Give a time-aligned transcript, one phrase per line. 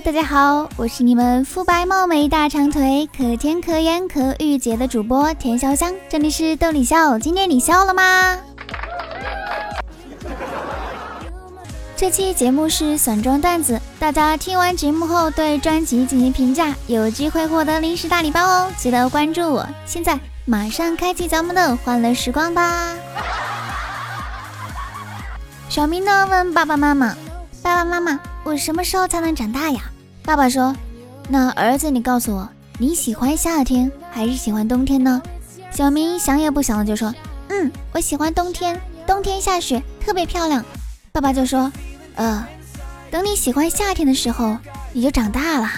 [0.00, 8.36] 大家好，我是你们肤白貌美大长腿可甜可盐可御姐的主播田潇香，这里是逗你笑，今天你笑了吗？
[11.96, 19.64] 这期节目是散装段子，大家听完节目后对专辑进行评价，有机会获得零食大礼包哦，记得关注我。
[19.86, 22.96] 现在马上开启咱们的欢乐时光吧。
[25.68, 27.16] 小明呢问爸爸妈妈
[27.62, 29.80] ：“爸爸妈妈。”我什么时候才能长大呀？
[30.22, 30.76] 爸爸说
[31.28, 32.46] ：“那儿子，你告诉我，
[32.78, 35.20] 你喜欢夏天还是喜欢冬天呢？”
[35.72, 37.12] 小明想也不想的就说
[37.48, 40.62] ：“嗯，我喜欢冬天，冬天下雪特别漂亮。”
[41.10, 41.72] 爸爸就说
[42.16, 42.46] ：“呃，
[43.10, 44.56] 等你喜欢夏天的时候，
[44.92, 45.70] 你就长大了。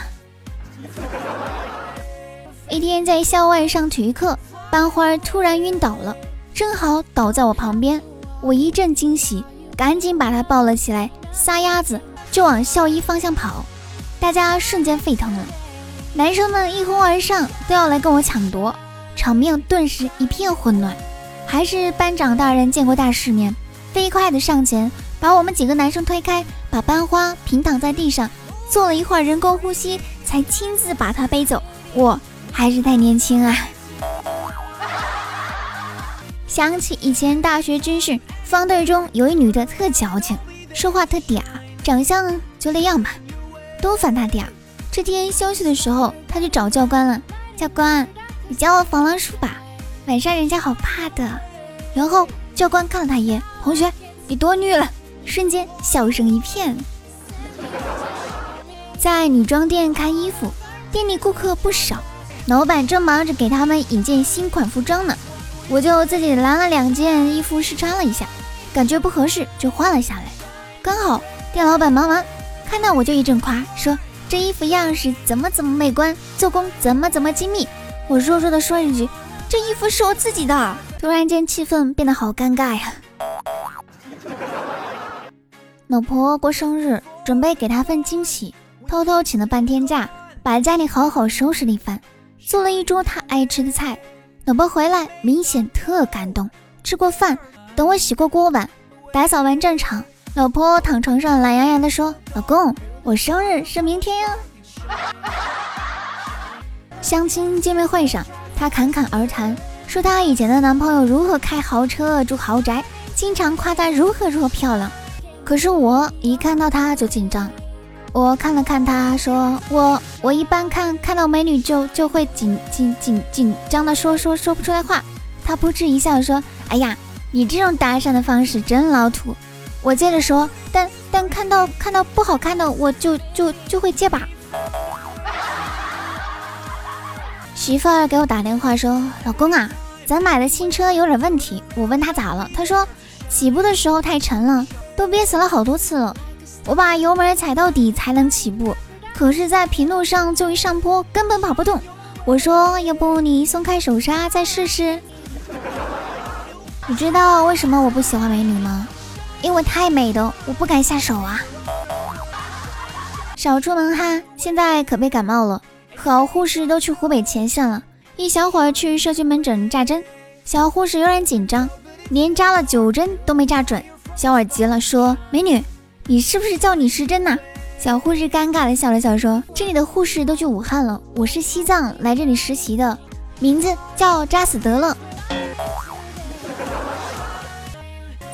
[2.68, 4.36] ”一天在校外上体育课，
[4.72, 6.16] 班花突然晕倒了，
[6.52, 8.02] 正好倒在我旁边，
[8.42, 9.44] 我一阵惊喜，
[9.76, 12.00] 赶紧把她抱了起来，撒丫子。
[12.36, 13.64] 就往校医方向跑，
[14.20, 15.42] 大家瞬间沸腾了，
[16.12, 18.76] 男生们一哄而上，都要来跟我抢夺，
[19.16, 20.94] 场面顿时一片混乱。
[21.46, 23.56] 还是班长大人见过大世面，
[23.94, 28.28] 飞快的上前把我们几个男生推开，把班花平躺在地上，
[28.68, 31.62] 做了一会儿人工呼吸，才亲自把她背走。
[31.94, 32.20] 我
[32.52, 33.56] 还是太年轻啊！
[36.46, 40.36] 想起以前大学军训，方队中有一女的特矫情，
[40.74, 41.40] 说话特嗲。
[41.86, 43.10] 长相就那样吧，
[43.80, 44.52] 多烦他点儿。
[44.90, 47.22] 这天休息的时候，他去找教官了。
[47.56, 48.04] 教官，
[48.48, 49.58] 你教我防狼术吧，
[50.08, 51.40] 晚上人家好怕的。
[51.94, 53.92] 然后教官看了他一眼，同学，
[54.26, 54.90] 你多虑了。
[55.24, 56.76] 瞬间笑声一片。
[58.98, 60.50] 在女装店看衣服，
[60.90, 62.02] 店里顾客不少，
[62.46, 65.16] 老板正忙着给他们引荐新款服装呢。
[65.68, 68.26] 我就自己拿了两件衣服试穿了一下，
[68.74, 70.24] 感觉不合适就换了下来，
[70.82, 71.20] 刚好。
[71.56, 72.22] 店老板忙完，
[72.66, 77.66] 看到我就一阵夸，说这衣服样式怎么怎么美观，做工怎么怎么精密。
[78.08, 79.08] 我弱弱的说一句，
[79.48, 80.76] 这衣服是我自己的。
[81.00, 82.92] 突然间气氛变得好尴尬呀。
[85.88, 88.54] 老婆过生日，准备给她份惊喜，
[88.86, 90.06] 偷偷请了半天假，
[90.42, 91.98] 把家里好好收拾了一番，
[92.38, 93.96] 做了一桌她爱吃的菜。
[94.44, 96.50] 老婆回来明显特感动，
[96.84, 97.38] 吃过饭，
[97.74, 98.68] 等我洗过锅碗，
[99.10, 100.04] 打扫完战场。
[100.36, 104.28] 老婆躺床上懒洋洋地说：“老公，我生日是明天呀。”
[107.00, 108.22] 相亲见面会上，
[108.54, 114.90] 她侃侃而谈，说她以前的男朋友如何开豪车住豪宅，经常夸她如何如何漂亮。
[115.42, 117.50] 可是我一看到她就紧张，
[118.12, 125.02] 我看了看她，说：“我我一般看看到美女就就会紧紧紧紧张的说说说不出来话。”
[125.42, 126.94] 她扑哧一笑说：“哎呀，
[127.30, 129.34] 你这种搭讪的方式真老土。”
[129.86, 134.20] 我接着说，但但看到看到不好看的，我就就就会结巴。
[137.54, 139.70] 媳妇儿给我打电话说：“老公啊，
[140.04, 142.84] 咱买的新车有点问题。”我问他咋了，他说
[143.28, 144.66] 起步的时候太沉了，
[144.96, 146.12] 都憋死了好多次了。
[146.64, 148.76] 我把油门踩到底才能起步，
[149.14, 151.80] 可是，在平路上就一上坡根本跑不动。
[152.24, 155.00] 我说，要不你松开手刹再试试？
[156.88, 158.88] 你知道为什么我不喜欢美女吗？
[159.46, 161.40] 因为太美的，我不敢下手啊！
[163.36, 165.62] 少出门哈，现在可别感冒了。
[165.94, 167.80] 好护士都去湖北前线了，
[168.16, 170.02] 一小会儿去社区门诊扎针，
[170.44, 171.70] 小护士有点紧张，
[172.10, 173.80] 连扎了九针都没扎准。
[174.16, 175.62] 小耳急了，说：“美女，
[176.06, 177.38] 你是不是叫你时针呐？”
[177.78, 182.98] 小护士尴尬的笑了笑，说：“这里的护士都去武汉了，我是西藏来这里实习的，
[183.38, 184.96] 名字叫扎死得了。”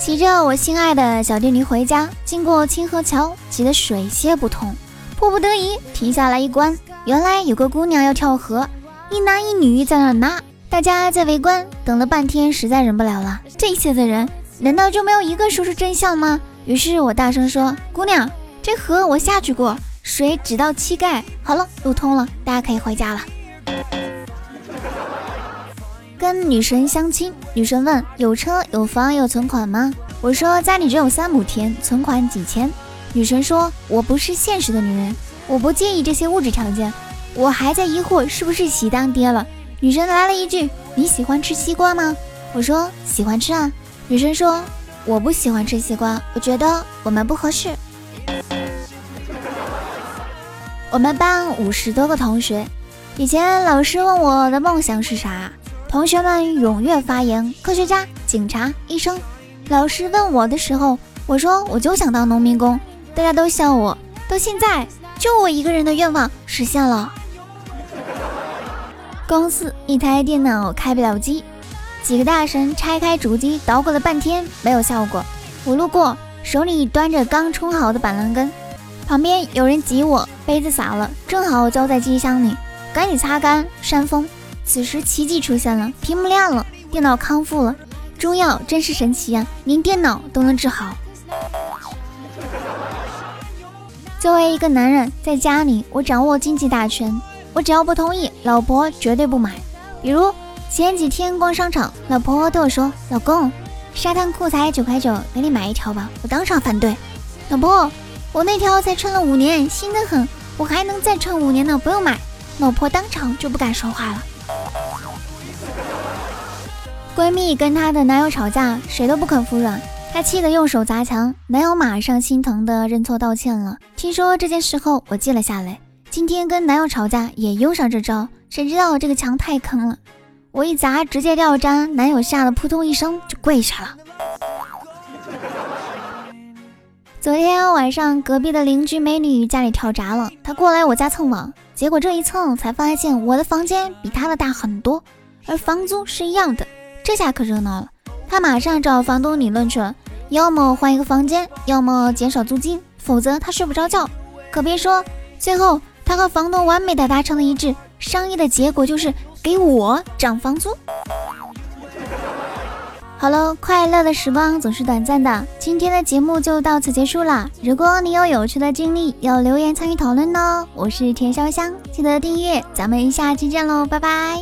[0.04, 4.74] 骑着我心爱的小电驴回家，经过清河桥，急得水泄不通，
[5.16, 6.76] 迫不得已停下来一观。
[7.04, 8.68] 原来有个姑娘要跳河，
[9.12, 13.40] 一男一女在那拿，大家在围观，等了半天，实在忍不了了。
[13.56, 16.40] 这些的人难道就没有一个说出真相吗？
[16.66, 18.28] 于是我大声说：“姑娘，
[18.60, 21.22] 这河我下去过，水只到膝盖。
[21.44, 23.20] 好了，路通了，大家可以回家了。”
[26.22, 29.92] 跟女神相亲，女神问有车有房有存款吗？
[30.20, 32.70] 我说家里只有三亩田，存款几千。
[33.12, 35.16] 女神说我不是现实的女人，
[35.48, 36.94] 我不介意这些物质条件。
[37.34, 39.44] 我还在疑惑是不是喜当爹了。
[39.80, 42.16] 女神来了一句你喜欢吃西瓜吗？
[42.52, 43.72] 我说喜欢吃啊。
[44.06, 44.62] 女神说
[45.04, 47.70] 我不喜欢吃西瓜，我觉得我们不合适。
[50.92, 52.64] 我们班五十多个同学，
[53.16, 55.50] 以前老师问我的梦想是啥？
[55.92, 59.20] 同学们踊跃发言：科学家、警察、医生。
[59.68, 62.80] 老师问我的时候，我说我就想当农民工。
[63.14, 63.96] 大家都笑我，
[64.26, 67.12] 到现在就我一个人的愿望实现了。
[69.28, 71.44] 公司一台电脑开不了机，
[72.02, 75.22] 几个大神拆开主机捣鼓了半天没有效果。
[75.66, 78.50] 我路过，手里端着刚冲好的板蓝根，
[79.06, 82.56] 旁边有人挤我，杯子洒了，正好浇在机箱里，
[82.94, 84.26] 赶紧擦干扇风。
[84.64, 87.74] 此时奇迹出现了，屏幕亮了，电脑康复了。
[88.18, 90.94] 中药真是神奇呀，连电脑都能治好。
[94.20, 97.20] 作为一个男人，在家里我掌握经济大权，
[97.52, 99.52] 我只要不同意，老婆绝对不买。
[100.00, 100.32] 比如
[100.70, 103.50] 前几天逛商场，老婆对我说：“老公，
[103.94, 106.96] 沙滩裤才九块九，给你买一条吧。”我当场反对
[107.50, 107.90] ：“老婆，
[108.32, 110.26] 我那条才穿了五年，新的很，
[110.56, 112.16] 我还能再穿五年呢，不用买。”
[112.58, 114.22] 老婆当场就不敢说话了。
[117.14, 119.80] 闺蜜跟她的男友吵架，谁都不肯服软，
[120.12, 123.76] 她气得用手砸墙，男友马上心疼的认错道歉了。
[123.96, 125.78] 听说这件事后，我记了下来，
[126.10, 128.28] 今天跟男友吵架也用上这招。
[128.48, 129.96] 谁知道这个墙太坑了，
[130.50, 133.96] 我一砸直接掉渣，男友吓得扑通一声就跪下了。
[137.22, 145.00] 昨天晚上隔壁的邻居美女家里跳闸了，她过来我家蹭网，结果这一蹭才发现我的房间比她的大很多，
[145.46, 146.66] 而房租是一样的。
[147.04, 147.88] 这下可热闹了，
[148.28, 149.94] 他马上找房东理论去了，
[150.30, 154.10] 要么换一个房间，要么减少租金，否则他睡不着觉。
[154.50, 155.04] 可别说，
[155.38, 160.76] 最后他和房东完美的达成了一致，商议的结果就是给我涨房租。
[163.22, 167.48] 好了，快乐的时光总是短暂的，今天的节目就到此结束了。
[167.62, 170.66] 如果你有有趣的经历，要留言参与讨论哦。
[170.74, 174.40] 我是田潇香，记得订阅，咱们下期见喽，拜拜。